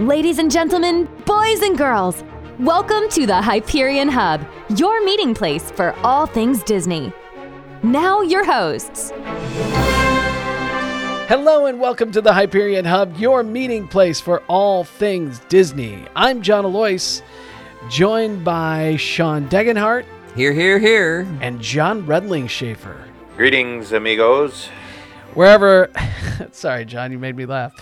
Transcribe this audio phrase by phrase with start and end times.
[0.00, 2.22] Ladies and gentlemen, boys and girls,
[2.60, 7.12] welcome to the Hyperion Hub, your meeting place for all things Disney.
[7.82, 9.10] Now, your hosts.
[11.26, 16.04] Hello and welcome to the Hyperion Hub, your meeting place for all things Disney.
[16.14, 17.20] I'm John Alois,
[17.90, 20.04] joined by Shawn Degenhart
[20.36, 21.26] Here, here, here.
[21.40, 23.04] and John Redling Schaefer.
[23.36, 24.68] Greetings, amigos.
[25.34, 25.90] Wherever,
[26.52, 27.74] sorry, John, you made me laugh.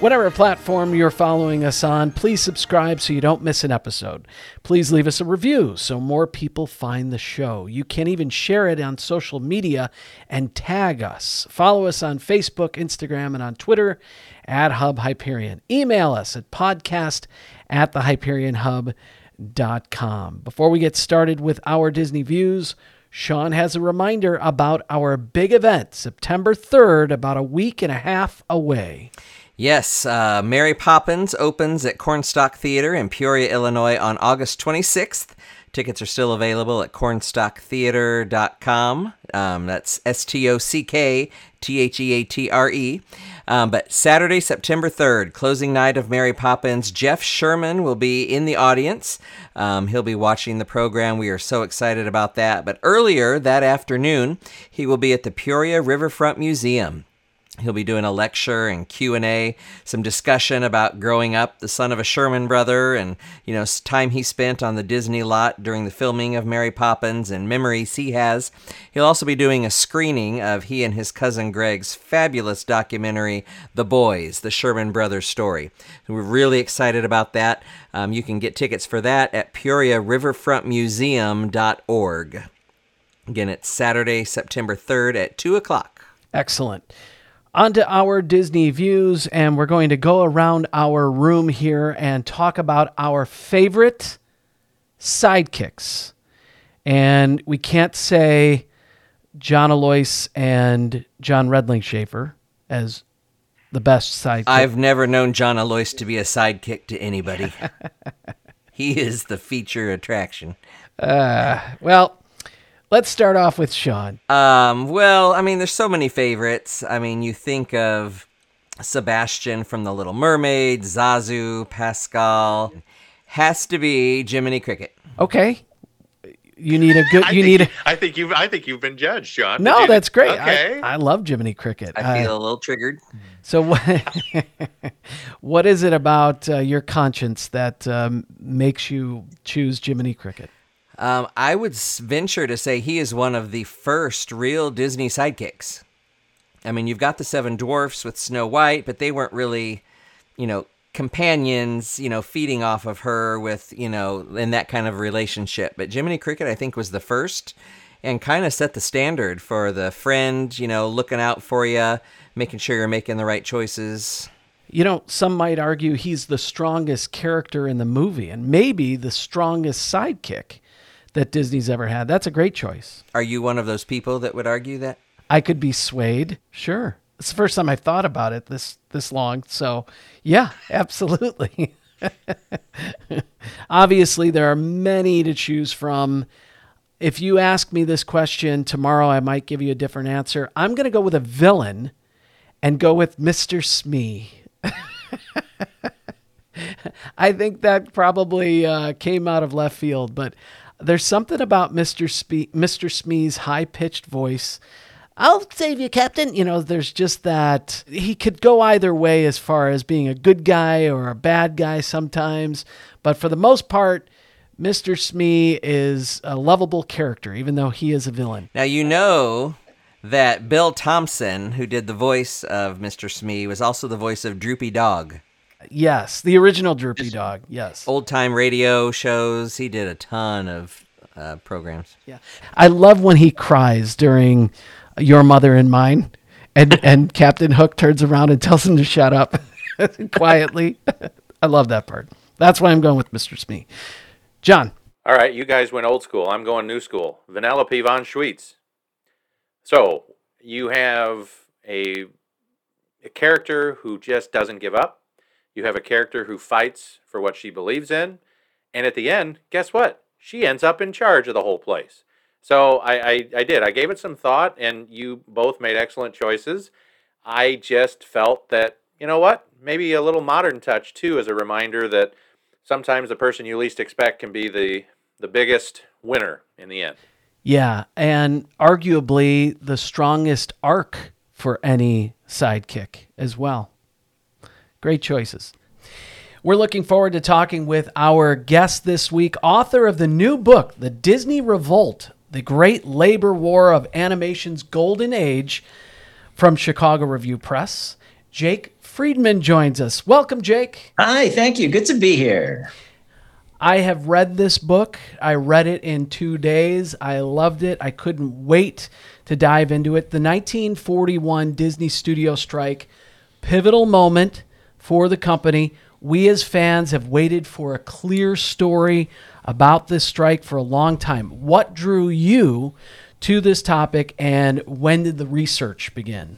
[0.00, 4.28] Whatever platform you're following us on, please subscribe so you don't miss an episode.
[4.62, 7.66] Please leave us a review so more people find the show.
[7.66, 9.90] You can even share it on social media
[10.28, 11.46] and tag us.
[11.48, 13.98] Follow us on Facebook, Instagram, and on Twitter
[14.46, 15.62] at Hub Hyperion.
[15.70, 17.26] Email us at podcast
[17.70, 18.94] at the HyperionHub.com.
[20.40, 22.74] Before we get started with our Disney views,
[23.08, 27.98] Shawn has a reminder about our big event, September 3rd, about a week and a
[27.98, 29.12] half away.
[29.56, 35.28] Yes, uh, Mary Poppins opens at Corn Stock Theatre in Peoria, Illinois on August 26th.
[35.72, 39.12] Tickets are still available at cornstocktheatre.com.
[39.32, 41.30] Um, that's S T O C K
[41.60, 43.00] T H E A T R E.
[43.46, 48.44] Um, but Saturday, September 3rd, closing night of Mary Poppins, Jeff Sherman will be in
[48.44, 49.20] the audience.
[49.54, 51.18] Um, he'll be watching the program.
[51.18, 52.64] We are so excited about that.
[52.64, 57.04] But earlier that afternoon, he will be at the Peoria Riverfront Museum.
[57.60, 62.00] He'll be doing a lecture and Q&A, some discussion about growing up the son of
[62.00, 65.92] a Sherman brother and, you know, time he spent on the Disney lot during the
[65.92, 68.50] filming of Mary Poppins and memories he has.
[68.90, 73.84] He'll also be doing a screening of he and his cousin Greg's fabulous documentary, The
[73.84, 75.70] Boys, the Sherman Brothers story.
[76.08, 77.62] We're really excited about that.
[77.92, 82.42] Um, you can get tickets for that at PeoriaRiverfrontMuseum.org.
[83.28, 86.04] Again, it's Saturday, September 3rd at 2 o'clock.
[86.32, 86.92] Excellent.
[87.54, 92.26] On to our Disney views, and we're going to go around our room here and
[92.26, 94.18] talk about our favorite
[94.98, 96.14] sidekicks.
[96.84, 98.66] And we can't say
[99.38, 102.34] John Alois and John Redling Schaefer
[102.68, 103.04] as
[103.70, 104.44] the best sidekick.
[104.48, 107.52] I've never known John Alois to be a sidekick to anybody.
[108.72, 110.56] he is the feature attraction.
[110.98, 112.20] Uh, well,
[112.94, 114.20] let's start off with Shawn.
[114.28, 116.84] Um, well, I mean, there's so many favorites.
[116.88, 118.28] I mean, you think of
[118.80, 122.72] Sebastian from The Little Mermaid, Zazu, Pascal.
[123.26, 124.96] Has to be Jiminy Cricket.
[125.18, 125.58] Okay.
[126.56, 127.24] You need a good.
[127.24, 127.68] I You think, need a.
[127.84, 128.32] I think you've.
[128.32, 129.58] I think you've been judged, John.
[129.58, 130.30] Did No, you- that's great.
[130.30, 130.80] Okay.
[130.80, 131.94] I, I love Jiminy Cricket.
[131.96, 133.00] I I- feel a little triggered.
[133.42, 133.82] So what?
[135.40, 140.48] what is it about uh, your conscience that um, makes you choose Jiminy Cricket?
[140.98, 145.82] Um, I would venture to say he is one of the first real Disney sidekicks.
[146.64, 149.82] I mean, you've got the Seven Dwarfs with Snow White, but they weren't really,
[150.36, 154.86] you know, companions, you know, feeding off of her with, you know, in that kind
[154.86, 155.74] of relationship.
[155.76, 157.54] But Jiminy Cricket, I think, was the first
[158.02, 161.98] and kind of set the standard for the friend, you know, looking out for you,
[162.34, 164.28] making sure you're making the right choices.
[164.70, 169.10] You know, some might argue he's the strongest character in the movie and maybe the
[169.10, 170.60] strongest sidekick
[171.14, 172.06] that Disney's ever had.
[172.06, 173.02] That's a great choice.
[173.14, 174.98] Are you one of those people that would argue that?
[175.30, 176.38] I could be swayed.
[176.50, 176.98] Sure.
[177.18, 179.44] It's the first time I've thought about it this this long.
[179.48, 179.86] So,
[180.22, 181.74] yeah, absolutely.
[183.70, 186.26] Obviously, there are many to choose from.
[187.00, 190.50] If you ask me this question tomorrow, I might give you a different answer.
[190.54, 191.90] I'm going to go with a villain
[192.62, 193.64] and go with Mr.
[193.64, 194.30] Smee.
[197.18, 200.34] I think that probably uh, came out of left field, but
[200.86, 202.06] there's something about Mr.
[202.52, 202.90] Mr.
[202.90, 204.60] Smee's high pitched voice.
[205.16, 206.34] I'll save you, Captain.
[206.34, 210.14] You know, there's just that he could go either way as far as being a
[210.14, 212.64] good guy or a bad guy sometimes,
[213.02, 214.10] but for the most part,
[214.60, 214.98] Mr.
[214.98, 218.48] Smee is a lovable character, even though he is a villain.
[218.54, 219.56] Now you know
[220.02, 223.10] that Bill Thompson, who did the voice of Mr.
[223.10, 225.20] Smee, was also the voice of Droopy Dog.
[225.70, 227.42] Yes, the original Droopy Dog.
[227.48, 227.86] Yes.
[227.88, 229.56] Old time radio shows.
[229.56, 230.84] He did a ton of
[231.16, 231.96] uh, programs.
[232.06, 232.18] Yeah.
[232.54, 234.50] I love when he cries during
[234.98, 236.10] Your Mother and Mine
[236.54, 239.40] and and Captain Hook turns around and tells him to shut up
[240.12, 240.78] quietly.
[241.42, 242.08] I love that part.
[242.38, 243.38] That's why I'm going with Mr.
[243.38, 243.66] Smee.
[244.42, 244.72] John,
[245.06, 246.28] All right, you guys went old school.
[246.28, 247.20] I'm going new school.
[247.30, 248.54] Vanellope von Schweetz.
[249.62, 250.04] So
[250.40, 251.30] you have
[251.66, 252.06] a
[253.04, 255.00] a character who just doesn't give up.
[255.54, 258.18] You have a character who fights for what she believes in,
[258.72, 260.02] and at the end, guess what?
[260.18, 262.04] She ends up in charge of the whole place.
[262.40, 263.62] So I, I, I did.
[263.62, 266.70] I gave it some thought, and you both made excellent choices.
[267.24, 269.46] I just felt that you know what?
[269.60, 272.14] Maybe a little modern touch too, as a reminder that
[272.62, 274.84] sometimes the person you least expect can be the
[275.20, 276.96] the biggest winner in the end.
[277.42, 283.70] Yeah, and arguably the strongest arc for any sidekick as well.
[284.84, 285.54] Great choices.
[286.42, 290.74] We're looking forward to talking with our guest this week, author of the new book,
[290.78, 295.64] The Disney Revolt The Great Labor War of Animation's Golden Age,
[296.34, 297.96] from Chicago Review Press.
[298.30, 300.06] Jake Friedman joins us.
[300.06, 300.92] Welcome, Jake.
[300.98, 301.70] Hi, thank you.
[301.70, 302.70] Good to be here.
[303.58, 304.98] I have read this book.
[305.18, 306.94] I read it in two days.
[307.00, 307.78] I loved it.
[307.80, 308.90] I couldn't wait
[309.24, 310.10] to dive into it.
[310.10, 312.86] The 1941 Disney studio strike,
[313.40, 314.42] pivotal moment
[314.84, 315.72] for the company.
[316.02, 319.08] We as fans have waited for a clear story
[319.46, 321.40] about this strike for a long time.
[321.40, 322.74] What drew you
[323.20, 326.36] to this topic and when did the research begin?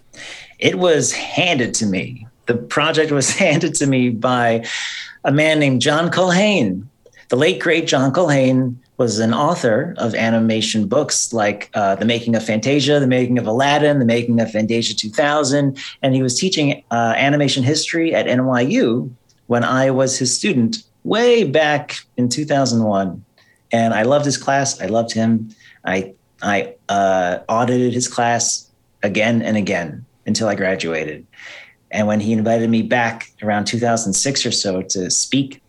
[0.61, 2.29] It was handed to me.
[2.47, 4.65] The project was handed to me by
[5.25, 6.87] a man named John Culhane.
[7.31, 12.35] The late, great John Culhane was an author of animation books like uh, The Making
[12.35, 15.79] of Fantasia, The Making of Aladdin, The Making of Fantasia 2000.
[16.03, 19.11] And he was teaching uh, animation history at NYU
[19.47, 23.25] when I was his student way back in 2001.
[23.73, 24.81] And I loved his class.
[24.81, 25.51] I loved him.
[25.85, 28.71] I I uh, audited his class
[29.03, 31.27] again and again until I graduated.
[31.91, 35.63] And when he invited me back around 2006 or so to speak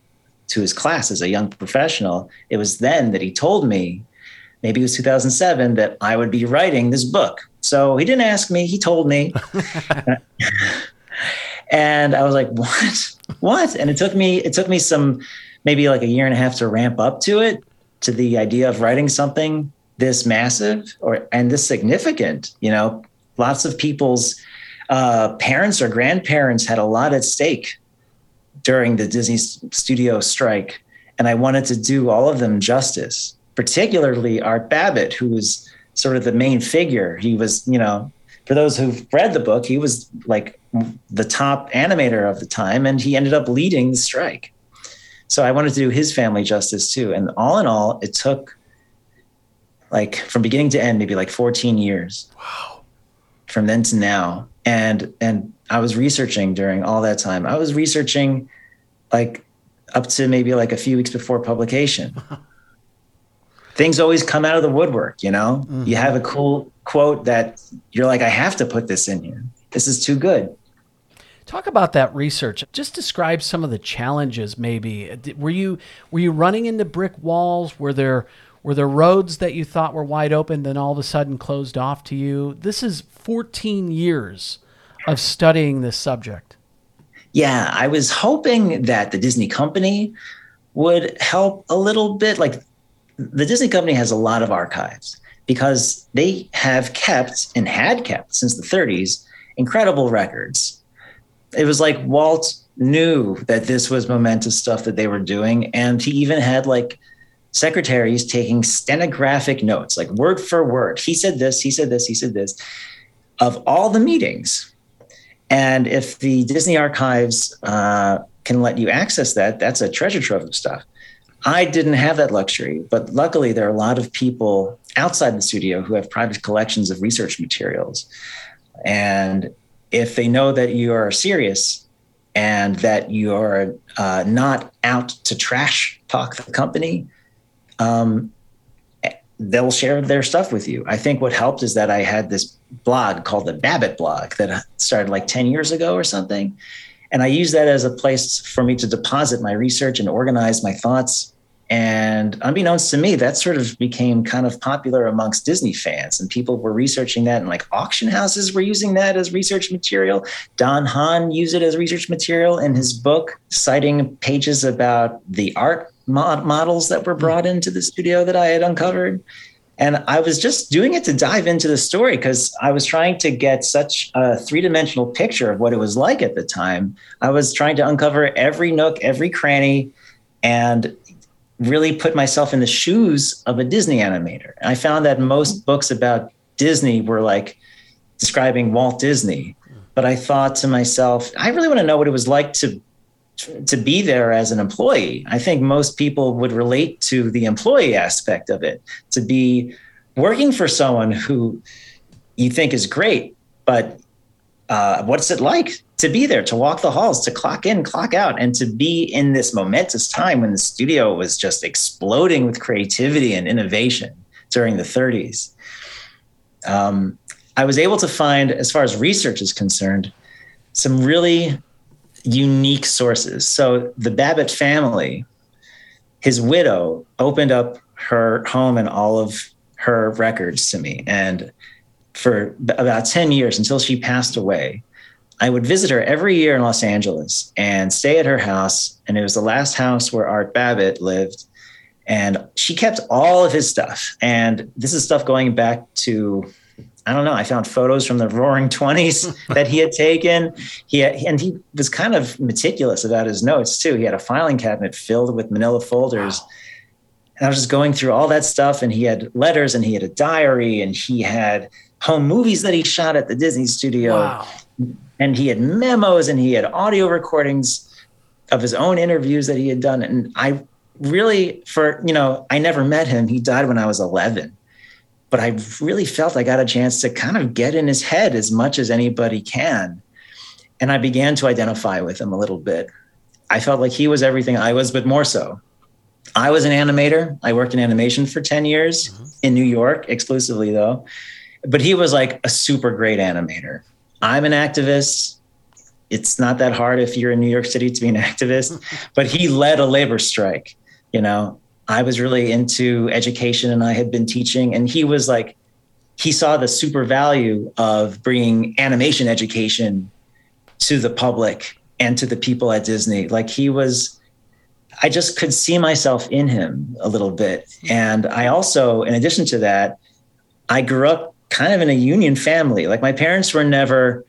[0.47, 4.03] to his class as a young professional, it was then that he told me,
[4.63, 7.41] maybe it was 2007, that I would be writing this book.
[7.61, 9.33] So he didn't ask me, he told me.
[11.71, 13.15] and I was like, what?
[13.41, 13.75] What?
[13.75, 15.19] And it took me, it took me some,
[15.65, 17.63] maybe like a year and a half to ramp up to it,
[18.01, 23.03] to the idea of writing something this massive or and this significant you know
[23.38, 24.39] lots of people's
[24.89, 27.79] uh, parents or grandparents had a lot at stake
[28.67, 30.83] during the disney studio strike
[31.17, 35.47] and i wanted to do all of them justice particularly art babbitt who was
[35.93, 38.11] sort of the main figure he was you know
[38.45, 40.59] for those who've read the book he was like
[41.09, 44.53] the top animator of the time and he ended up leading the strike
[45.27, 48.57] so i wanted to do his family justice too and all in all it took
[49.89, 52.29] like from beginning to end, maybe like 14 years.
[52.37, 52.81] Wow.
[53.47, 54.47] From then to now.
[54.65, 57.45] And and I was researching during all that time.
[57.45, 58.49] I was researching
[59.12, 59.45] like
[59.94, 62.15] up to maybe like a few weeks before publication.
[63.75, 65.63] Things always come out of the woodwork, you know?
[65.65, 65.83] Mm-hmm.
[65.86, 67.62] You have a cool quote that
[67.92, 69.44] you're like, I have to put this in here.
[69.71, 70.56] This is too good.
[71.45, 72.65] Talk about that research.
[72.74, 75.18] Just describe some of the challenges maybe.
[75.38, 75.77] Were you
[76.12, 77.80] were you running into brick walls?
[77.80, 78.27] Were there
[78.63, 81.77] were there roads that you thought were wide open, then all of a sudden closed
[81.77, 82.57] off to you?
[82.60, 84.60] This is 14 years
[85.07, 86.56] of studying this subject.
[87.38, 90.12] Yeah, I was hoping that the Disney company
[90.74, 92.39] would help a little bit.
[92.39, 92.63] Like
[93.18, 98.34] the Disney company has a lot of archives because they have kept and had kept
[98.34, 99.24] since the 30s
[99.56, 100.81] incredible records.
[101.56, 105.68] It was like Walt knew that this was momentous stuff that they were doing.
[105.75, 106.98] And he even had like
[107.51, 110.98] secretaries taking stenographic notes, like word for word.
[110.98, 112.60] He said this, he said this, he said this,
[113.39, 114.74] of all the meetings.
[115.49, 120.43] And if the Disney archives uh, can let you access that, that's a treasure trove
[120.43, 120.83] of stuff.
[121.45, 125.41] I didn't have that luxury, but luckily there are a lot of people outside the
[125.41, 128.05] studio who have private collections of research materials.
[128.83, 129.53] And
[129.91, 131.86] if they know that you are serious
[132.36, 137.07] and that you are uh, not out to trash talk the company,
[137.79, 138.33] um,
[139.39, 140.84] they'll share their stuff with you.
[140.88, 142.46] I think what helped is that I had this
[142.84, 146.58] blog called the Babbitt blog that started like 10 years ago or something.
[147.12, 150.63] And I use that as a place for me to deposit my research and organize
[150.63, 151.34] my thoughts.
[151.70, 156.20] And unbeknownst to me, that sort of became kind of popular amongst Disney fans.
[156.20, 160.25] And people were researching that, and like auction houses were using that as research material.
[160.56, 165.94] Don Hahn used it as research material in his book, citing pages about the art
[166.07, 169.23] mod- models that were brought into the studio that I had uncovered.
[169.79, 173.19] And I was just doing it to dive into the story because I was trying
[173.19, 176.95] to get such a three dimensional picture of what it was like at the time.
[177.21, 179.91] I was trying to uncover every nook, every cranny,
[180.41, 180.97] and
[181.59, 184.53] really put myself in the shoes of a Disney animator.
[184.61, 187.57] And I found that most books about Disney were like
[188.17, 189.55] describing Walt Disney.
[189.93, 192.81] But I thought to myself, I really want to know what it was like to
[193.38, 195.25] to be there as an employee.
[195.27, 199.75] I think most people would relate to the employee aspect of it, to be
[200.15, 201.62] working for someone who
[202.36, 204.00] you think is great, but
[204.70, 208.13] uh, what's it like to be there, to walk the halls, to clock in, clock
[208.13, 212.60] out, and to be in this momentous time when the studio was just exploding with
[212.60, 214.13] creativity and innovation
[214.50, 215.51] during the 30s.
[216.65, 217.17] Um,
[217.56, 220.12] I was able to find, as far as research is concerned,
[220.74, 221.58] some really
[222.27, 223.48] unique sources.
[223.48, 225.25] So the Babbitt family,
[226.19, 231.03] his widow, opened up her home and all of her records to me.
[231.07, 231.51] And
[232.13, 234.84] for about 10 years until she passed away,
[235.39, 238.98] I would visit her every year in Los Angeles and stay at her house.
[239.07, 241.46] And it was the last house where Art Babbitt lived.
[242.07, 244.15] And she kept all of his stuff.
[244.22, 246.51] And this is stuff going back to,
[247.07, 250.53] I don't know, I found photos from the roaring 20s that he had taken.
[250.87, 253.95] He had, and he was kind of meticulous about his notes too.
[253.95, 256.39] He had a filing cabinet filled with manila folders.
[256.39, 256.47] Wow.
[257.37, 258.81] And I was just going through all that stuff.
[258.81, 261.69] And he had letters and he had a diary and he had
[262.01, 264.15] home movies that he shot at the Disney studio.
[264.15, 264.47] Wow
[265.19, 267.83] and he had memos and he had audio recordings
[268.51, 270.61] of his own interviews that he had done and i
[270.99, 274.55] really for you know i never met him he died when i was 11
[275.29, 278.36] but i really felt i got a chance to kind of get in his head
[278.36, 280.01] as much as anybody can
[280.79, 282.88] and i began to identify with him a little bit
[283.50, 285.60] i felt like he was everything i was but more so
[286.36, 289.25] i was an animator i worked in animation for 10 years mm-hmm.
[289.43, 291.05] in new york exclusively though
[291.63, 293.81] but he was like a super great animator
[294.22, 295.38] I'm an activist.
[296.10, 298.81] It's not that hard if you're in New York City to be an activist,
[299.15, 300.75] but he led a labor strike.
[301.13, 305.27] You know, I was really into education and I had been teaching, and he was
[305.27, 305.56] like,
[306.17, 310.10] he saw the super value of bringing animation education
[310.79, 313.27] to the public and to the people at Disney.
[313.27, 314.20] Like he was,
[315.03, 317.70] I just could see myself in him a little bit.
[317.89, 320.00] And I also, in addition to that,
[320.70, 322.88] I grew up kind of in a union family.
[322.88, 324.25] Like my parents were never,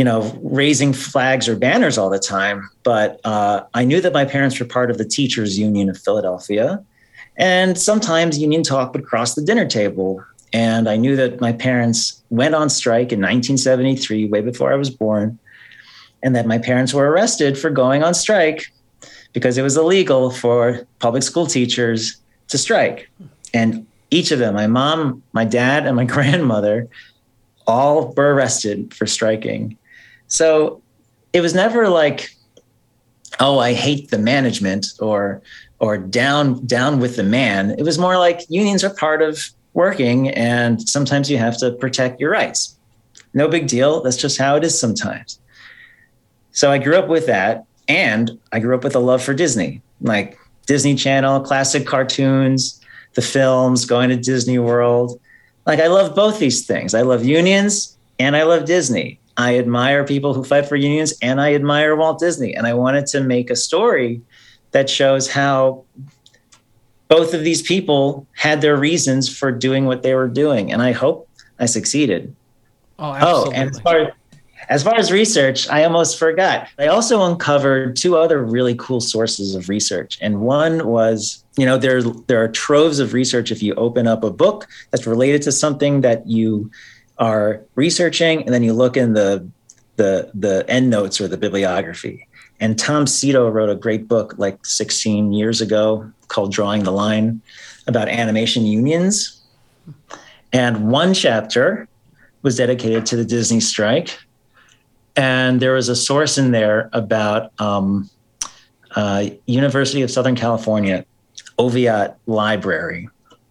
[0.00, 4.24] you know, raising flags or banners all the time, but uh, I knew that my
[4.24, 6.82] parents were part of the Teachers Union of Philadelphia.
[7.36, 10.24] And sometimes union talk would cross the dinner table.
[10.54, 14.88] And I knew that my parents went on strike in 1973, way before I was
[14.88, 15.38] born,
[16.22, 18.72] and that my parents were arrested for going on strike
[19.34, 22.16] because it was illegal for public school teachers
[22.48, 23.10] to strike.
[23.52, 26.88] And each of them, my mom, my dad, and my grandmother,
[27.66, 29.76] all were arrested for striking.
[30.30, 30.80] So
[31.32, 32.34] it was never like,
[33.38, 35.42] oh, I hate the management or
[35.80, 37.70] or down down with the man.
[37.78, 42.20] It was more like unions are part of working and sometimes you have to protect
[42.20, 42.76] your rights.
[43.34, 44.02] No big deal.
[44.02, 45.38] That's just how it is sometimes.
[46.52, 49.80] So I grew up with that and I grew up with a love for Disney,
[50.00, 52.80] like Disney Channel, classic cartoons,
[53.14, 55.20] the films, going to Disney World.
[55.66, 56.94] Like I love both these things.
[56.94, 59.19] I love unions and I love Disney.
[59.36, 62.54] I admire people who fight for unions and I admire Walt Disney.
[62.54, 64.20] And I wanted to make a story
[64.72, 65.84] that shows how
[67.08, 70.72] both of these people had their reasons for doing what they were doing.
[70.72, 72.34] And I hope I succeeded.
[72.98, 73.56] Oh, absolutely.
[73.56, 74.12] Oh, and as far,
[74.68, 76.68] as far as research, I almost forgot.
[76.78, 80.18] I also uncovered two other really cool sources of research.
[80.20, 84.22] And one was, you know, there, there are troves of research if you open up
[84.22, 86.70] a book that's related to something that you
[87.20, 89.46] are researching, and then you look in the
[89.96, 92.26] the the end notes or the bibliography.
[92.58, 97.40] And Tom Sito wrote a great book like 16 years ago called Drawing the Line
[97.86, 99.40] about animation unions.
[100.52, 101.88] And one chapter
[102.42, 104.18] was dedicated to the Disney strike
[105.16, 108.08] and there was a source in there about um,
[108.96, 111.04] uh, University of Southern California
[111.58, 113.08] Oviatt Library.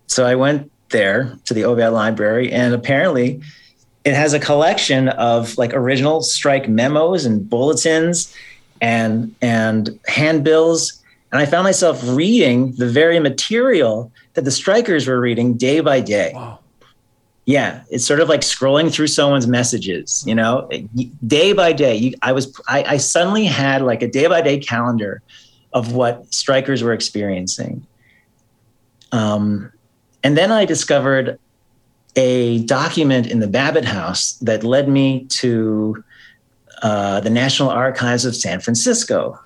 [0.07, 3.41] So I went there to the Oviatt Library, and apparently
[4.05, 8.34] it has a collection of like original strike memos and bulletins
[8.81, 11.01] and and handbills.
[11.31, 16.01] And I found myself reading the very material that the strikers were reading day by
[16.01, 16.31] day.
[16.34, 16.60] Wow
[17.50, 20.69] yeah it's sort of like scrolling through someone's messages you know
[21.25, 24.60] day by day you, i was I, I suddenly had like a day by day
[24.60, 25.24] calendar
[25.74, 27.88] of what strikers were experiencing
[29.12, 29.72] um,
[30.23, 31.39] and then i discovered
[32.15, 36.03] a document in the babbitt house that led me to
[36.81, 39.39] uh, the national archives of san francisco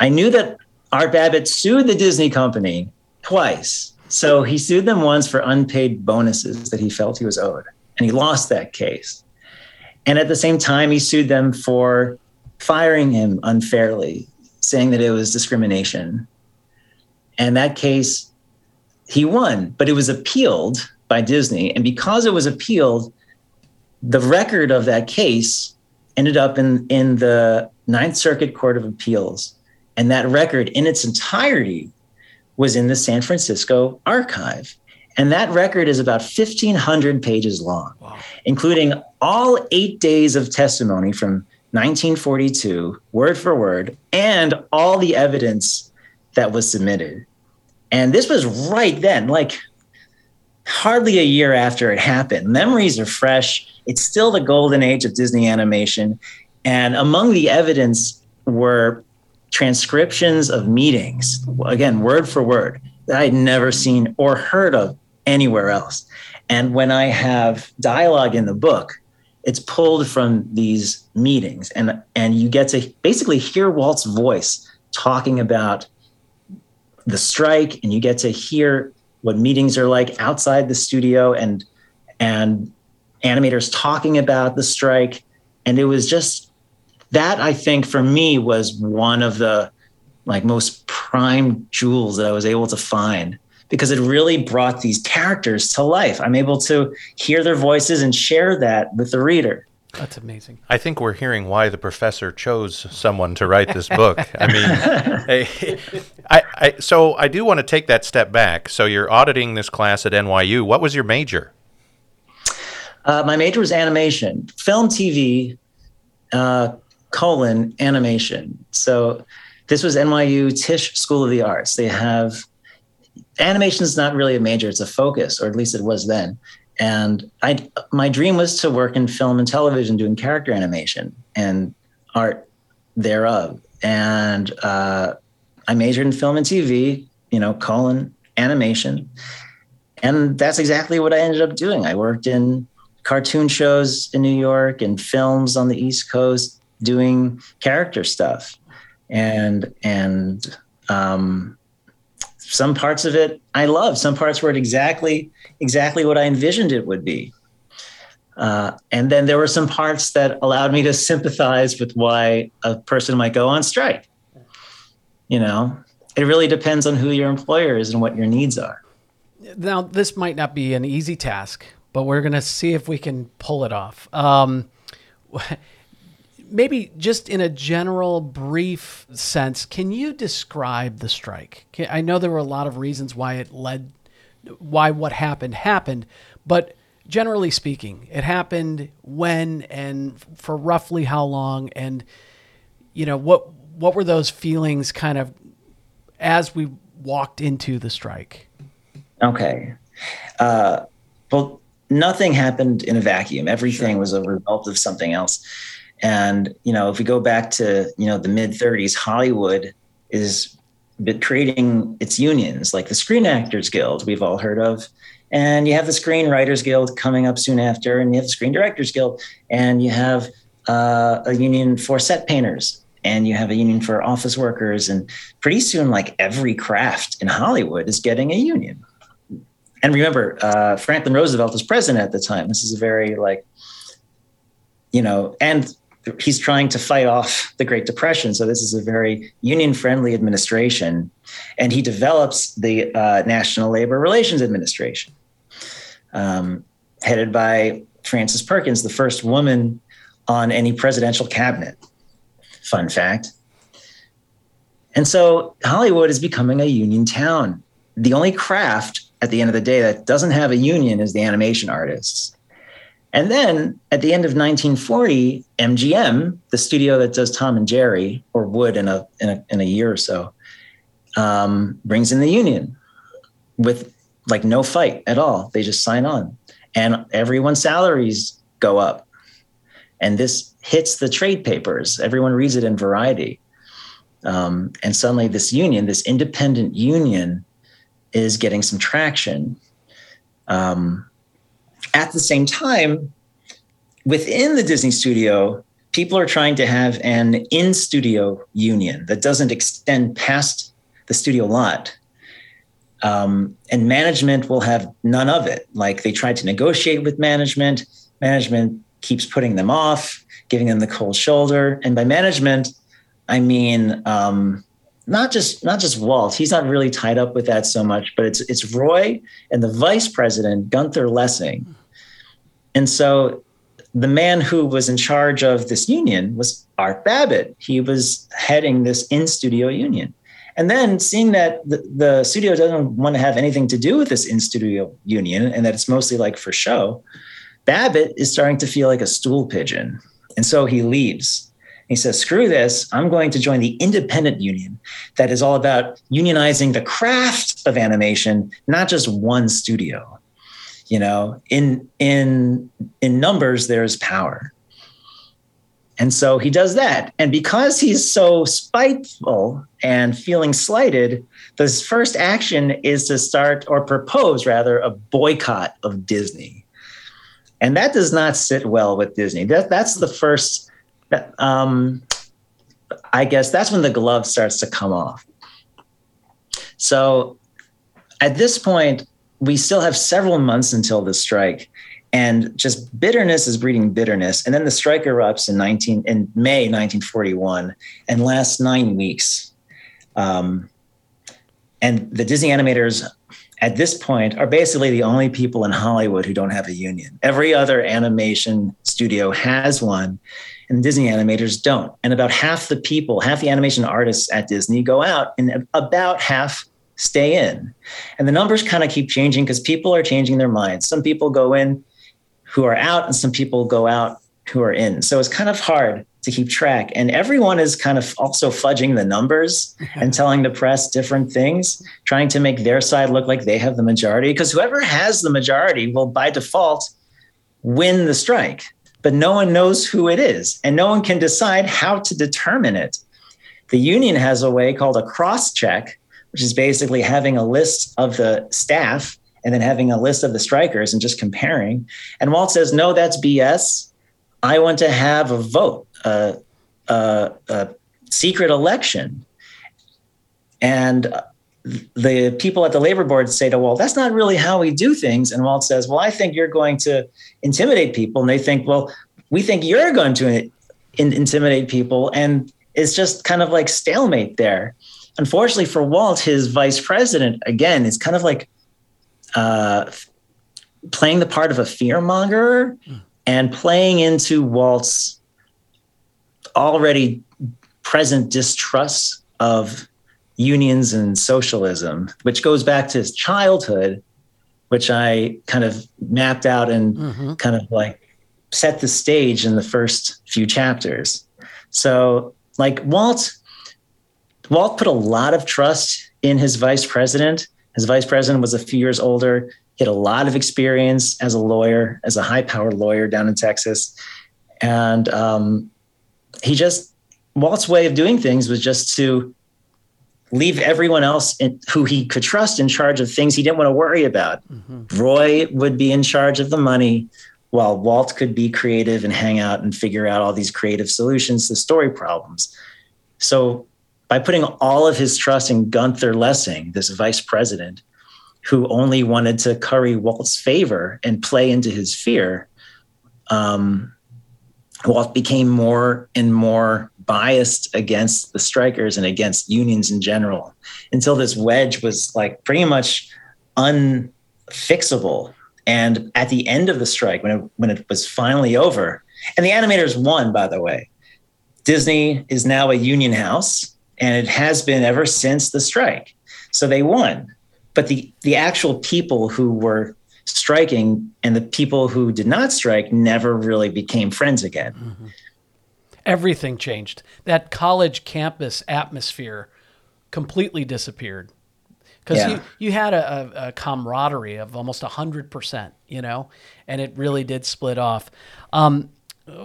[0.00, 0.58] i knew that
[0.92, 2.88] art babbitt sued the disney company
[3.22, 7.64] twice so he sued them once for unpaid bonuses that he felt he was owed,
[7.98, 9.24] and he lost that case.
[10.04, 12.18] And at the same time, he sued them for
[12.58, 14.28] firing him unfairly,
[14.60, 16.26] saying that it was discrimination.
[17.38, 18.30] And that case,
[19.08, 21.74] he won, but it was appealed by Disney.
[21.74, 23.12] And because it was appealed,
[24.02, 25.74] the record of that case
[26.16, 29.54] ended up in in the Ninth Circuit Court of Appeals,
[29.96, 31.90] and that record in its entirety
[32.56, 34.76] was in the San Francisco archive.
[35.18, 38.18] And that record is about 1,500 pages long, wow.
[38.44, 45.90] including all eight days of testimony from 1942, word for word, and all the evidence
[46.34, 47.26] that was submitted.
[47.90, 49.58] And this was right then, like
[50.66, 52.48] hardly a year after it happened.
[52.48, 53.66] Memories are fresh.
[53.86, 56.18] It's still the golden age of Disney animation.
[56.64, 59.04] And among the evidence were
[59.50, 65.70] transcriptions of meetings, again, word for word, that I'd never seen or heard of anywhere
[65.70, 66.04] else.
[66.48, 69.00] And when I have dialogue in the book,
[69.44, 75.38] it's pulled from these meetings and and you get to basically hear Walt's voice talking
[75.38, 75.86] about
[77.06, 81.64] the strike and you get to hear what meetings are like outside the studio and
[82.18, 82.72] and
[83.24, 85.22] animators talking about the strike
[85.64, 86.50] and it was just
[87.12, 89.70] that I think for me was one of the
[90.24, 94.98] like most prime jewels that I was able to find because it really brought these
[95.02, 96.20] characters to life.
[96.20, 99.66] I'm able to hear their voices and share that with the reader.
[99.98, 100.58] That's amazing.
[100.68, 104.18] I think we're hearing why the professor chose someone to write this book.
[104.38, 105.78] I mean,
[106.30, 108.68] I, I, so I do want to take that step back.
[108.68, 110.64] So you're auditing this class at NYU.
[110.64, 111.52] What was your major?
[113.04, 115.56] Uh, my major was animation, film, TV,
[116.32, 116.74] uh,
[117.10, 118.64] colon animation.
[118.72, 119.24] So
[119.68, 121.76] this was NYU Tisch School of the Arts.
[121.76, 122.44] They have
[123.38, 126.38] animation is not really a major; it's a focus, or at least it was then.
[126.78, 131.74] And I, my dream was to work in film and television, doing character animation and
[132.14, 132.48] art
[132.96, 133.60] thereof.
[133.82, 135.14] And uh,
[135.68, 139.08] I majored in film and TV, you know, colon animation,
[140.02, 141.86] and that's exactly what I ended up doing.
[141.86, 142.66] I worked in
[143.02, 148.58] cartoon shows in New York and films on the East Coast, doing character stuff,
[149.08, 150.56] and and
[150.88, 151.56] um,
[152.38, 153.98] some parts of it I love.
[153.98, 157.32] Some parts were exactly exactly what I envisioned it would be.
[158.36, 162.76] Uh, and then there were some parts that allowed me to sympathize with why a
[162.76, 164.08] person might go on strike.
[165.28, 165.76] You know,
[166.16, 168.82] it really depends on who your employer is and what your needs are.
[169.56, 172.98] Now, this might not be an easy task, but we're going to see if we
[172.98, 174.08] can pull it off.
[174.12, 174.68] Um,
[176.50, 181.66] maybe just in a general, brief sense, can you describe the strike?
[181.90, 183.92] I know there were a lot of reasons why it led,
[184.58, 186.06] why what happened happened,
[186.46, 186.76] but
[187.08, 192.04] generally speaking, it happened when and for roughly how long, and
[192.92, 195.32] you know what what were those feelings kind of
[196.18, 196.70] as we
[197.02, 198.48] walked into the strike?
[199.22, 199.74] Okay,
[200.38, 200.80] uh,
[201.30, 203.48] well, nothing happened in a vacuum.
[203.48, 204.00] Everything sure.
[204.00, 205.44] was a result of something else.
[206.02, 209.74] And you know, if we go back to you know the mid 30s, Hollywood
[210.10, 210.56] is
[211.20, 214.88] creating its unions, like the Screen Actors Guild we've all heard of,
[215.30, 218.52] and you have the Screenwriters Guild coming up soon after, and you have the Screen
[218.52, 220.28] Directors Guild, and you have
[220.68, 225.10] uh, a union for set painters, and you have a union for office workers, and
[225.40, 228.84] pretty soon, like every craft in Hollywood is getting a union.
[229.82, 232.48] And remember, uh, Franklin Roosevelt was president at the time.
[232.48, 233.46] This is a very like,
[234.92, 235.76] you know, and
[236.20, 238.34] he's trying to fight off the Great Depression.
[238.34, 241.10] So this is a very union-friendly administration,
[241.58, 245.14] and he develops the uh, National Labor Relations Administration,
[246.12, 246.64] um,
[247.02, 249.80] headed by Frances Perkins, the first woman
[250.28, 251.76] on any presidential cabinet.
[252.62, 253.32] Fun fact.
[254.94, 257.62] And so Hollywood is becoming a union town.
[257.96, 261.12] The only craft at the end of the day that doesn't have a union is
[261.12, 262.35] the animation artists.
[263.12, 268.22] And then at the end of 1940, MGM, the studio that does Tom and Jerry,
[268.32, 270.32] or would in a in a, in a year or so,
[271.16, 272.76] um, brings in the union
[273.56, 273.94] with
[274.28, 275.50] like no fight at all.
[275.54, 276.36] They just sign on,
[276.74, 279.06] and everyone's salaries go up.
[280.00, 281.98] And this hits the trade papers.
[282.00, 283.40] Everyone reads it in Variety.
[284.24, 287.44] Um, and suddenly, this union, this independent union,
[288.12, 289.58] is getting some traction.
[290.48, 291.08] Um,
[291.94, 293.12] at the same time,
[294.04, 299.50] within the Disney studio, people are trying to have an in studio union that doesn't
[299.50, 300.72] extend past
[301.06, 301.96] the studio lot.
[303.02, 305.68] Um, and management will have none of it.
[305.74, 307.84] Like they tried to negotiate with management,
[308.20, 311.80] management keeps putting them off, giving them the cold shoulder.
[311.84, 312.68] And by management,
[313.28, 314.64] I mean um,
[315.06, 316.34] not just not just Walt.
[316.34, 319.72] He's not really tied up with that so much, but it's it's Roy and the
[319.72, 321.74] vice president Gunther Lessing,
[322.74, 323.42] and so
[323.96, 327.56] the man who was in charge of this union was Art Babbitt.
[327.58, 330.12] He was heading this in studio union.
[330.58, 334.08] And then seeing that the, the, studio doesn't want to have anything to do with
[334.08, 337.02] this in studio union and that it's mostly like for show,
[337.64, 339.98] Babbitt is starting to feel like a stool pigeon.
[340.36, 341.50] And so he leaves.
[341.88, 342.88] He says, screw this.
[342.92, 344.78] I'm going to join the independent union
[345.16, 350.18] that is all about unionizing the craft of animation, not just one studio.
[350.88, 352.70] You know in in
[353.00, 354.52] in numbers there's power.
[355.98, 357.14] And so he does that.
[357.18, 363.80] And because he's so spiteful and feeling slighted his first action is to start or
[363.80, 366.66] propose rather a boycott of disney.
[367.62, 369.44] And that does not sit well with disney.
[369.44, 370.70] That, that's the first
[371.38, 372.02] um,
[373.12, 375.26] i guess that's when the glove starts to come off.
[376.76, 377.38] So
[378.20, 379.06] at this point
[379.40, 381.68] we still have several months until the strike
[382.12, 384.44] and just bitterness is breeding bitterness.
[384.46, 387.74] And then the strike erupts in 19 in may 1941
[388.08, 389.52] and lasts nine weeks.
[390.14, 390.70] Um,
[391.82, 393.04] and the disney animators
[393.60, 397.18] at this point are basically the only people in hollywood who don't have a union.
[397.22, 400.18] Every other animation studio has one
[400.68, 404.82] and disney animators don't and about half the people half the animation artists at disney
[404.82, 406.64] go out and about half
[406.96, 407.72] stay in.
[408.18, 410.88] And the numbers kind of keep changing because people are changing their minds.
[410.88, 411.84] Some people go in
[412.42, 414.18] who are out, and some people go out
[414.50, 415.02] who are in.
[415.02, 416.90] So it's kind of hard to keep track.
[416.94, 421.82] And everyone is kind of also fudging the numbers and telling the press different things,
[422.04, 424.32] trying to make their side look like they have the majority.
[424.32, 426.90] Because whoever has the majority will, by default,
[427.62, 428.64] win the strike.
[429.06, 432.74] But no one knows who it is, and no one can decide how to determine
[432.74, 432.98] it.
[433.68, 436.00] The union has a way called a cross check
[436.32, 440.32] which is basically having a list of the staff and then having a list of
[440.32, 441.88] the strikers and just comparing.
[442.18, 443.92] And Walt says, no, that's BS.
[444.42, 446.36] I want to have a vote, a,
[446.88, 447.68] a, a
[448.10, 449.24] secret election.
[450.60, 451.14] And
[451.94, 454.94] the people at the labor board say to Walt, that's not really how we do
[454.94, 455.32] things.
[455.32, 457.08] And Walt says, well, I think you're going to
[457.42, 458.22] intimidate people.
[458.22, 458.94] And they think, well,
[459.30, 460.50] we think you're going to
[460.96, 462.10] in- intimidate people.
[462.14, 464.74] And it's just kind of like stalemate there
[465.18, 468.48] unfortunately for Walt, his vice president, again, is kind of like
[469.34, 469.90] uh,
[470.90, 473.02] playing the part of a fearmonger mm.
[473.26, 475.20] and playing into Walt's
[476.54, 477.22] already
[477.82, 479.88] present distrust of
[480.36, 484.02] unions and socialism, which goes back to his childhood,
[484.68, 487.34] which I kind of mapped out and mm-hmm.
[487.34, 488.00] kind of like
[488.52, 491.24] set the stage in the first few chapters.
[491.70, 493.36] So, like Walt
[494.50, 497.48] Walt put a lot of trust in his vice president.
[497.74, 499.50] His vice president was a few years older.
[499.76, 503.28] He had a lot of experience as a lawyer, as a high powered lawyer down
[503.28, 503.94] in Texas.
[504.62, 505.70] And um,
[506.42, 506.94] he just,
[507.34, 509.34] Walt's way of doing things was just to
[510.32, 513.68] leave everyone else in, who he could trust in charge of things he didn't want
[513.68, 514.46] to worry about.
[514.48, 515.00] Mm-hmm.
[515.00, 517.08] Roy would be in charge of the money,
[517.50, 521.48] while Walt could be creative and hang out and figure out all these creative solutions
[521.48, 522.54] to story problems.
[523.18, 523.66] So
[524.08, 527.82] by putting all of his trust in Gunther Lessing, this vice president,
[528.42, 532.48] who only wanted to curry Walt's favor and play into his fear,
[533.28, 533.92] um,
[534.84, 540.54] Walt became more and more biased against the strikers and against unions in general
[540.92, 543.08] until this wedge was like pretty much
[543.56, 545.32] unfixable.
[545.66, 549.02] And at the end of the strike, when it, when it was finally over,
[549.36, 550.88] and the animators won, by the way,
[551.64, 556.14] Disney is now a union house and it has been ever since the strike.
[556.52, 557.34] So they won.
[557.74, 562.92] But the, the actual people who were striking and the people who did not strike
[562.92, 564.74] never really became friends again.
[564.74, 565.06] Mm-hmm.
[566.06, 567.02] Everything changed.
[567.24, 569.48] That college campus atmosphere
[570.10, 571.32] completely disappeared
[572.00, 572.28] because yeah.
[572.28, 576.30] you, you had a, a, camaraderie of almost 100%, you know,
[576.68, 578.10] and it really did split off.
[578.52, 578.90] Um,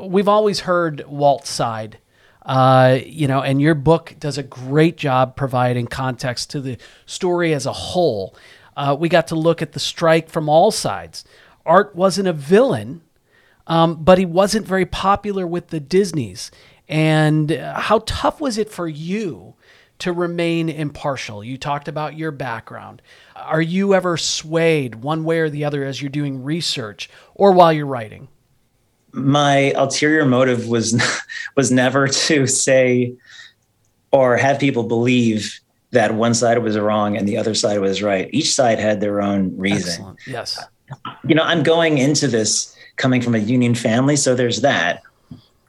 [0.02, 1.98] we've always heard Walt's side
[2.46, 7.54] uh, you know, and your book does a great job providing context to the story
[7.54, 8.36] as a whole.
[8.76, 11.24] Uh, we got to look at the strike from all sides.
[11.66, 13.02] Art wasn't a villain,
[13.72, 16.52] um, but he wasn't very popular with the Disneys.
[16.88, 19.56] And uh, how tough was it for you
[20.00, 21.44] to remain impartial?
[21.44, 23.02] You talked about your background.
[23.36, 27.72] Are you ever swayed one way or the other as you're doing research or while
[27.72, 28.28] you're writing?
[29.14, 31.02] my ulterior motive was
[31.56, 33.14] was never to say
[34.12, 35.60] or have people believe
[35.92, 38.30] that one side was wrong and the other side was right.
[38.32, 39.92] Each side had their own reason.
[39.92, 40.20] Excellent.
[40.26, 40.60] Yes.
[41.26, 44.16] You know, I'm going into this coming from a union family.
[44.16, 45.02] So there's that.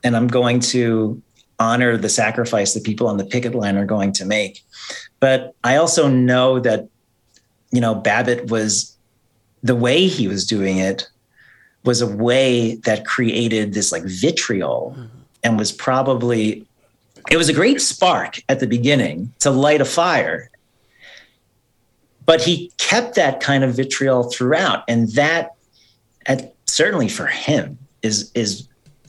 [0.04, 1.20] And I'm going to
[1.58, 4.62] honor the sacrifice that people on the picket line are going to make.
[5.20, 6.88] But I also know that,
[7.70, 8.96] you know, Babbitt was
[9.62, 11.08] the way he was doing it
[11.84, 15.06] was a way that created this like vitriol mm-hmm.
[15.42, 16.66] and was probably
[17.30, 20.50] it was a great spark at the beginning to light a fire
[22.24, 25.50] but he kept that kind of vitriol throughout and that
[26.26, 28.66] at, certainly for him is is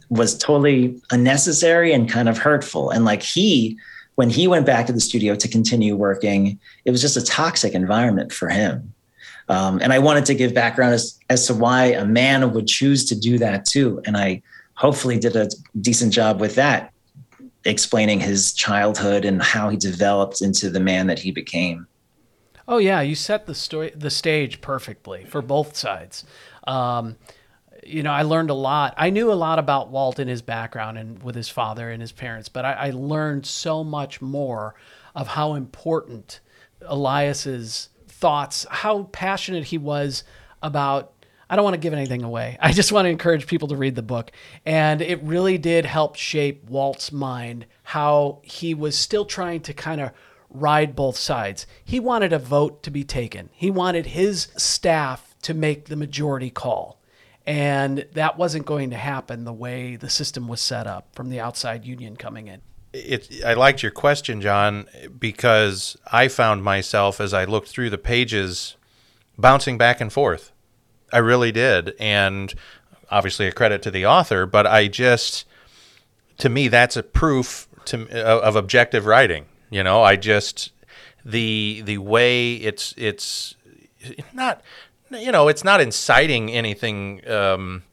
[0.10, 2.90] was totally unnecessary and kind of hurtful.
[2.90, 3.78] And like he
[4.16, 7.74] when he went back to the studio to continue working it was just a toxic
[7.74, 8.94] environment for him.
[9.50, 13.06] Um, and i wanted to give background as, as to why a man would choose
[13.06, 14.02] to do that too.
[14.06, 14.42] And i
[14.76, 15.48] hopefully did a
[15.80, 16.92] decent job with that
[17.66, 21.88] explaining his childhood and how he developed into the man that he became.
[22.68, 26.26] Oh yeah, you set the story, the stage perfectly for both sides.
[26.68, 27.16] Um,
[27.86, 28.94] you know, I learned a lot.
[28.98, 32.12] I knew a lot about Walt and his background and with his father and his
[32.12, 34.76] parents, but I, I learned so much more
[35.16, 36.40] of how important
[36.82, 40.24] Elias's thoughts, how passionate he was
[40.62, 41.12] about.
[41.50, 42.58] I don't want to give anything away.
[42.62, 44.32] I just want to encourage people to read the book.
[44.66, 50.02] And it really did help shape Walt's mind, how he was still trying to kind
[50.02, 50.12] of
[50.50, 51.66] ride both sides.
[51.84, 53.50] He wanted a vote to be taken.
[53.54, 57.00] He wanted his staff to make the majority call.
[57.46, 61.40] And that wasn't going to happen the way the system was set up from the
[61.40, 62.62] outside union coming in.
[62.94, 67.98] It, I liked your question, John, because I found myself as I looked through the
[67.98, 68.78] pages
[69.38, 70.52] bouncing back and forth.
[71.12, 71.96] I really did.
[72.00, 72.54] And
[73.12, 75.46] obviously, a credit to the author, but I just,
[76.38, 80.72] to me, that's a proof to, of objective writing you know, I just
[81.26, 83.56] the the way it's it's
[84.32, 84.62] not
[85.14, 87.84] you know it's not inciting anything um,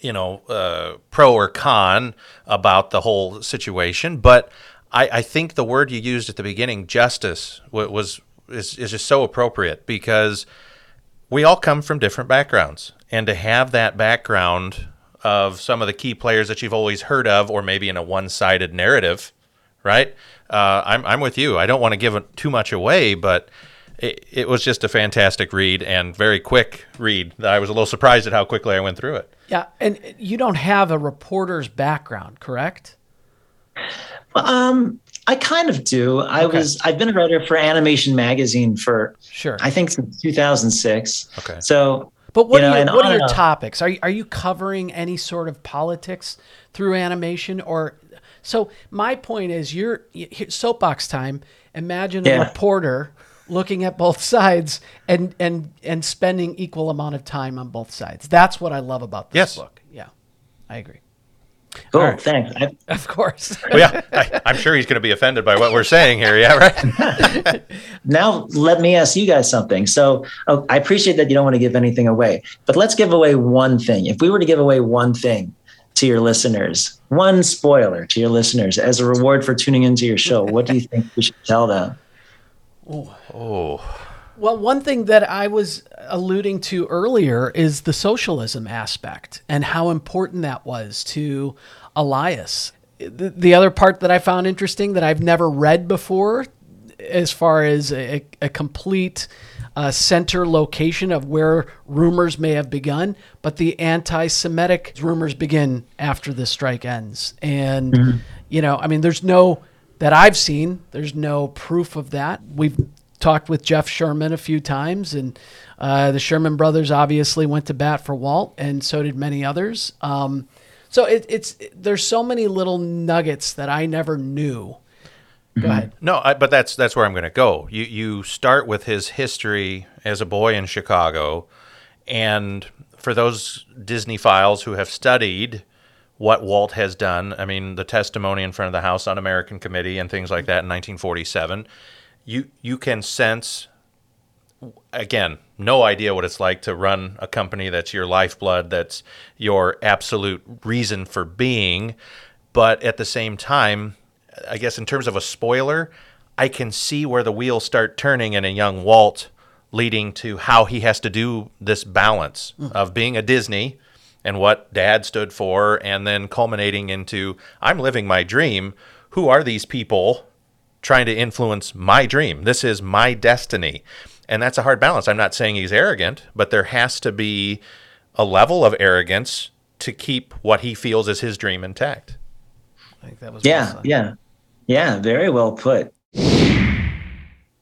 [0.00, 2.14] you know uh, pro or con
[2.46, 4.50] about the whole situation, but
[4.92, 9.06] I, I think the word you used at the beginning, justice, was is, is just
[9.06, 10.46] so appropriate because
[11.28, 14.88] we all come from different backgrounds, and to have that background
[15.22, 18.02] of some of the key players that you've always heard of, or maybe in a
[18.02, 19.32] one-sided narrative,
[19.84, 20.14] right?
[20.50, 21.58] uh, I'm I'm with you.
[21.58, 23.48] I don't want to give too much away, but
[24.00, 27.34] it, it was just a fantastic read and very quick read.
[27.42, 29.34] I was a little surprised at how quickly I went through it.
[29.48, 32.96] Yeah, and you don't have a reporter's background, correct?
[34.34, 36.20] Um, I kind of do.
[36.20, 36.58] I okay.
[36.58, 39.58] was I've been a writer for Animation Magazine for sure.
[39.60, 41.28] I think since 2006.
[41.38, 41.60] Okay.
[41.60, 43.82] So, but what, you know, are, your, what are your topics?
[43.82, 46.38] Are you, are you covering any sort of politics
[46.72, 47.98] through animation, or
[48.42, 50.02] so my point is, you're
[50.48, 51.42] soapbox time.
[51.74, 52.36] Imagine yeah.
[52.36, 53.12] a reporter
[53.50, 58.28] looking at both sides and and and spending equal amount of time on both sides.
[58.28, 59.56] That's what I love about this yes.
[59.56, 59.80] book.
[59.92, 60.08] Yeah,
[60.68, 61.00] I agree.
[61.92, 62.20] Cool, right.
[62.20, 62.52] thanks.
[62.56, 63.56] I, of course.
[63.70, 66.36] well, yeah, I, am sure he's going to be offended by what we're saying here.
[66.36, 67.62] Yeah, right.
[68.04, 69.86] now, let me ask you guys something.
[69.86, 73.12] So, oh, I appreciate that you don't want to give anything away, but let's give
[73.12, 74.06] away one thing.
[74.06, 75.54] If we were to give away one thing,
[76.00, 76.98] to your listeners?
[77.08, 80.42] One spoiler to your listeners as a reward for tuning into your show.
[80.42, 81.98] What do you think we should tell them?
[82.88, 83.14] Oh.
[83.34, 84.06] Oh.
[84.36, 89.90] Well, one thing that I was alluding to earlier is the socialism aspect and how
[89.90, 91.56] important that was to
[91.94, 92.72] Elias.
[92.98, 96.46] The, the other part that I found interesting that I've never read before,
[96.98, 99.28] as far as a, a complete
[99.76, 105.84] uh, center location of where rumors may have begun, but the anti Semitic rumors begin
[105.98, 107.34] after the strike ends.
[107.42, 108.18] And, mm-hmm.
[108.48, 109.62] you know, I mean, there's no,
[109.98, 112.40] that I've seen, there's no proof of that.
[112.54, 112.76] We've
[113.20, 115.38] talked with Jeff Sherman a few times, and
[115.78, 119.92] uh, the Sherman brothers obviously went to bat for Walt, and so did many others.
[120.00, 120.48] Um,
[120.88, 124.76] so it, it's there's so many little nuggets that I never knew
[125.56, 125.70] Go mm-hmm.
[125.70, 125.92] ahead.
[126.00, 127.68] No, I, but that's that's where I'm going to go.
[127.70, 131.46] You you start with his history as a boy in Chicago,
[132.06, 135.64] and for those Disney files who have studied
[136.18, 139.98] what Walt has done, I mean the testimony in front of the House Un-American Committee
[139.98, 141.66] and things like that in 1947,
[142.24, 143.68] you you can sense
[144.92, 149.02] again, no idea what it's like to run a company that's your lifeblood, that's
[149.38, 151.94] your absolute reason for being,
[152.52, 153.96] but at the same time
[154.48, 155.90] I guess in terms of a spoiler,
[156.38, 159.28] I can see where the wheels start turning in a young Walt,
[159.72, 162.72] leading to how he has to do this balance mm.
[162.72, 163.78] of being a Disney
[164.24, 168.74] and what dad stood for, and then culminating into I'm living my dream.
[169.10, 170.26] Who are these people
[170.82, 172.44] trying to influence my dream?
[172.44, 173.82] This is my destiny.
[174.28, 175.08] And that's a hard balance.
[175.08, 177.60] I'm not saying he's arrogant, but there has to be
[178.14, 182.16] a level of arrogance to keep what he feels is his dream intact.
[183.02, 183.84] I think that was Yeah, said.
[183.84, 184.12] yeah,
[184.66, 184.98] yeah.
[185.00, 185.92] Very well put.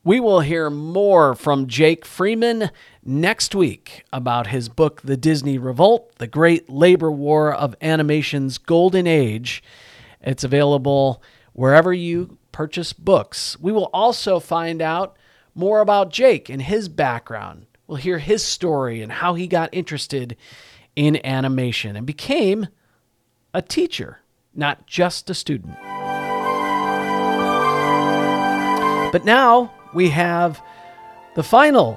[0.04, 2.70] We will hear more from Jake Friedman
[3.04, 9.06] next week about his book, The Disney Revolt The Great Labor War of Animation's Golden
[9.06, 9.62] Age.
[10.22, 13.56] It's available wherever you purchase books.
[13.60, 15.16] We will also find out
[15.54, 17.66] more about Jake and his background.
[17.86, 20.36] We'll hear his story and how he got interested
[20.96, 22.66] in animation and became
[23.54, 24.22] a teacher,
[24.56, 25.76] not just a student.
[29.12, 30.60] But now we have
[31.36, 31.96] the final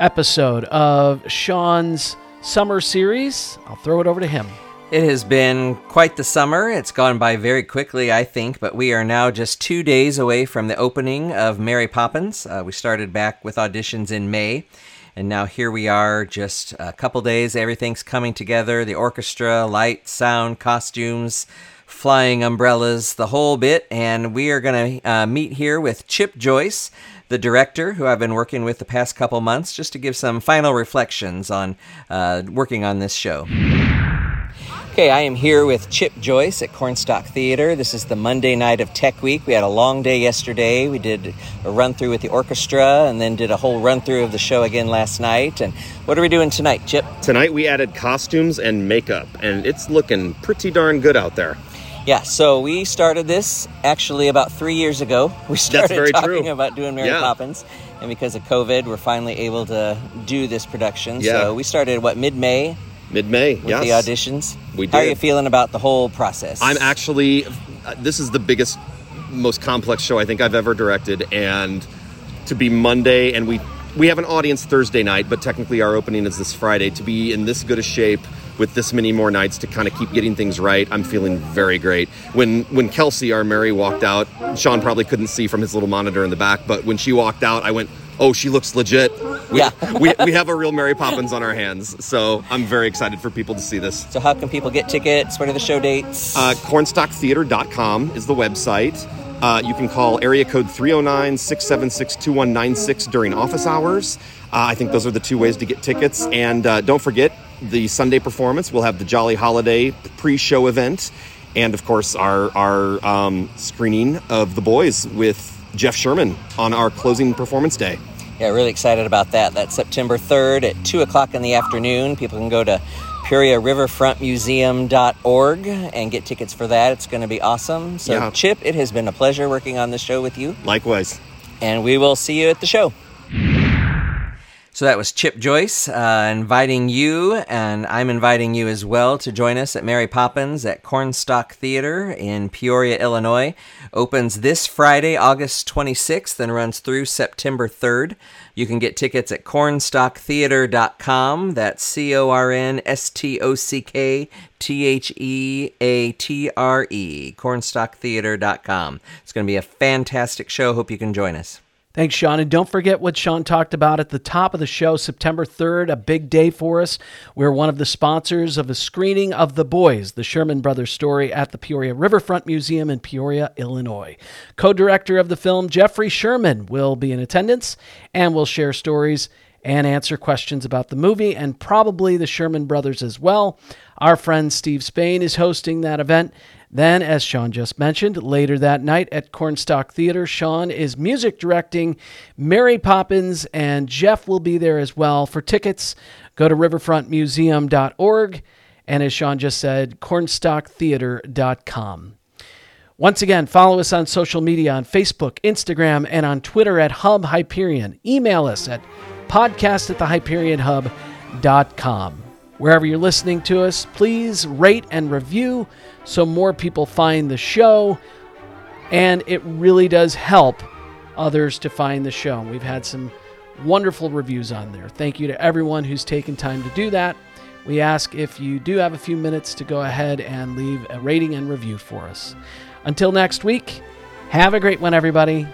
[0.00, 3.60] episode of Shawn's summer series.
[3.64, 4.48] I'll throw it over to him.
[4.90, 6.68] It has been quite the summer.
[6.68, 10.44] It's gone by very quickly, I think, but we are now just two days away
[10.46, 12.44] from the opening of Mary Poppins.
[12.44, 14.66] Uh, we started back with auditions in May,
[15.14, 17.54] and now here we are, just a couple days.
[17.54, 21.46] Everything's coming together the orchestra, light, sound, costumes,
[21.86, 23.86] flying umbrellas, the whole bit.
[23.92, 26.90] And we are going to uh, meet here with Chip Joyce,
[27.28, 30.40] the director, who I've been working with the past couple months, just to give some
[30.40, 31.76] final reflections on
[32.08, 33.46] uh, working on this show.
[35.00, 37.74] Okay, I am here with Chip Joyce at Corn Stock Theatre.
[37.74, 39.40] This is the Monday night of Tech Week.
[39.46, 40.88] We had a long day yesterday.
[40.90, 41.34] We did
[41.64, 44.36] a run through with the orchestra and then did a whole run through of the
[44.36, 45.62] show again last night.
[45.62, 45.72] And
[46.04, 47.06] what are we doing tonight, Chip?
[47.22, 51.56] Tonight we added costumes and makeup, and it's looking pretty darn good out there.
[52.06, 55.32] Yeah, so we started this actually about three years ago.
[55.48, 56.50] We started very talking true.
[56.50, 57.20] about doing Mary Yeah.
[57.20, 57.64] Poppins,
[58.02, 61.22] and because of COVID, we're finally able to do this production.
[61.22, 61.40] Yeah.
[61.40, 62.76] So we started what mid May
[63.10, 63.82] Mid May, with yes.
[63.82, 64.56] the auditions.
[64.76, 64.92] We did.
[64.92, 66.60] How are you feeling about the whole process?
[66.62, 68.78] I'm actually, uh, this is the biggest,
[69.30, 71.86] most complex show I think I've ever directed, and
[72.46, 73.60] to be Monday, and we
[73.96, 76.90] we have an audience Thursday night, but technically our opening is this Friday.
[76.90, 78.20] To be in this good a shape
[78.58, 81.78] with this many more nights to kind of keep getting things right, I'm feeling very
[81.78, 82.08] great.
[82.32, 86.22] When when Kelsey, our Mary, walked out, Shawn probably couldn't see from his little monitor
[86.22, 87.90] in the back, but when she walked out, I went.
[88.18, 89.12] Oh, she looks legit.
[89.50, 89.70] We, Yeah.
[89.98, 93.30] we, we have a real Mary Poppins on our hands, so I'm very excited for
[93.30, 94.06] people to see this.
[94.10, 95.38] So how can people get tickets?
[95.38, 96.36] What are the show dates?
[96.36, 99.06] Uh, cornstocktheatre.com is the website.
[99.42, 104.18] Uh, you can call area code 309 676 2196 during office hours.
[104.52, 106.26] Uh, I think those are the two ways to get tickets.
[106.26, 108.70] And uh, don't forget the Sunday performance.
[108.72, 111.10] We'll have the Jolly Holiday pre show event.
[111.56, 116.90] And of course, our, our um, screening of The Boys with Jeff Sherman on our
[116.90, 117.98] closing performance day.
[118.38, 119.52] Yeah, really excited about that.
[119.52, 122.16] That's September 3rd at 2 o'clock in the afternoon.
[122.16, 122.80] People can go to
[123.26, 126.92] PeoriaRiverfrontMuseum.org and get tickets for that.
[126.92, 127.98] It's going to be awesome.
[127.98, 128.30] So, Yeah.
[128.30, 131.20] Chip, it has been a pleasure working on this show with you, Likewise.
[131.60, 132.92] and we will see you at the show.
[134.80, 139.30] So that was Chip Joyce uh, inviting you, and I'm inviting you as well to
[139.30, 143.54] join us at Mary Poppins at Corn Stock Theatre in Peoria, Illinois.
[143.92, 148.16] Opens this Friday, August 26th, and runs through September 3rd.
[148.54, 151.52] You can get tickets at cornstocktheatre.com.
[151.52, 156.50] That's C O R N S T O C K T H E A T
[156.56, 157.34] R E.
[157.36, 159.00] Cornstocktheatre.com.
[159.22, 160.72] It's going to be a fantastic show.
[160.72, 161.60] Hope you can join us.
[161.92, 162.38] Thanks, Shawn.
[162.38, 165.90] And don't forget what Shawn talked about at the top of the show, September 3rd,
[165.90, 167.00] a big day for us.
[167.34, 171.32] We're one of the sponsors of a screening of The Boys, the Sherman Brothers story
[171.32, 174.16] at the Peoria Riverfront Museum in Peoria, Illinois.
[174.54, 177.76] Co director of the film, Jeffrey Sherman, will be in attendance
[178.14, 179.28] and will share stories
[179.64, 183.58] and answer questions about the movie and probably the Sherman Brothers as well.
[183.98, 186.32] Our friend Steve Spain is hosting that event.
[186.72, 191.96] Then, as Shawn just mentioned, later that night at Cornstalk Theater, Shawn is music directing
[192.36, 195.26] Mary Poppins, and Jeff will be there as well.
[195.26, 195.96] For tickets,
[196.36, 198.42] go to riverfrontmuseum.org,
[198.86, 202.14] and as Shawn just said, cornstocktheatre.com.
[202.96, 207.24] Once again, follow us on social media on Facebook, Instagram, and on Twitter at Hub
[207.24, 207.98] Hyperion.
[208.06, 208.80] Email us at
[209.26, 212.19] podcast at the HyperionHub.com.
[212.60, 215.66] Wherever you're listening to us, please rate and review
[216.04, 217.98] so more people find the show.
[218.90, 220.62] And it really does help
[221.16, 222.42] others to find the show.
[222.42, 223.10] We've had some
[223.64, 224.90] wonderful reviews on there.
[224.90, 227.16] Thank you to everyone who's taken time to do that.
[227.64, 231.00] We ask if you do have a few minutes to go ahead and leave a
[231.00, 232.36] rating and review for us.
[232.84, 233.80] Until next week,
[234.28, 235.48] have a great one, everybody.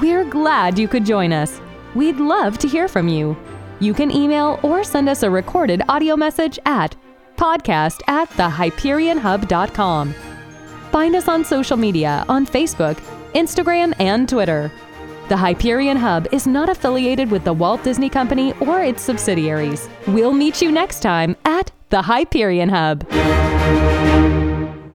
[0.00, 1.60] We're glad you could join us.
[1.94, 3.36] We'd love to hear from you.
[3.80, 6.94] You can email or send us a recorded audio message at
[7.36, 10.14] podcast at thehyperionhub.com.
[10.92, 12.96] Find us on social media on Facebook,
[13.32, 14.70] Instagram, and Twitter.
[15.28, 19.88] The Hyperion Hub is not affiliated with the Walt Disney Company or its subsidiaries.
[20.08, 23.99] We'll meet you next time at the Hyperion Hub.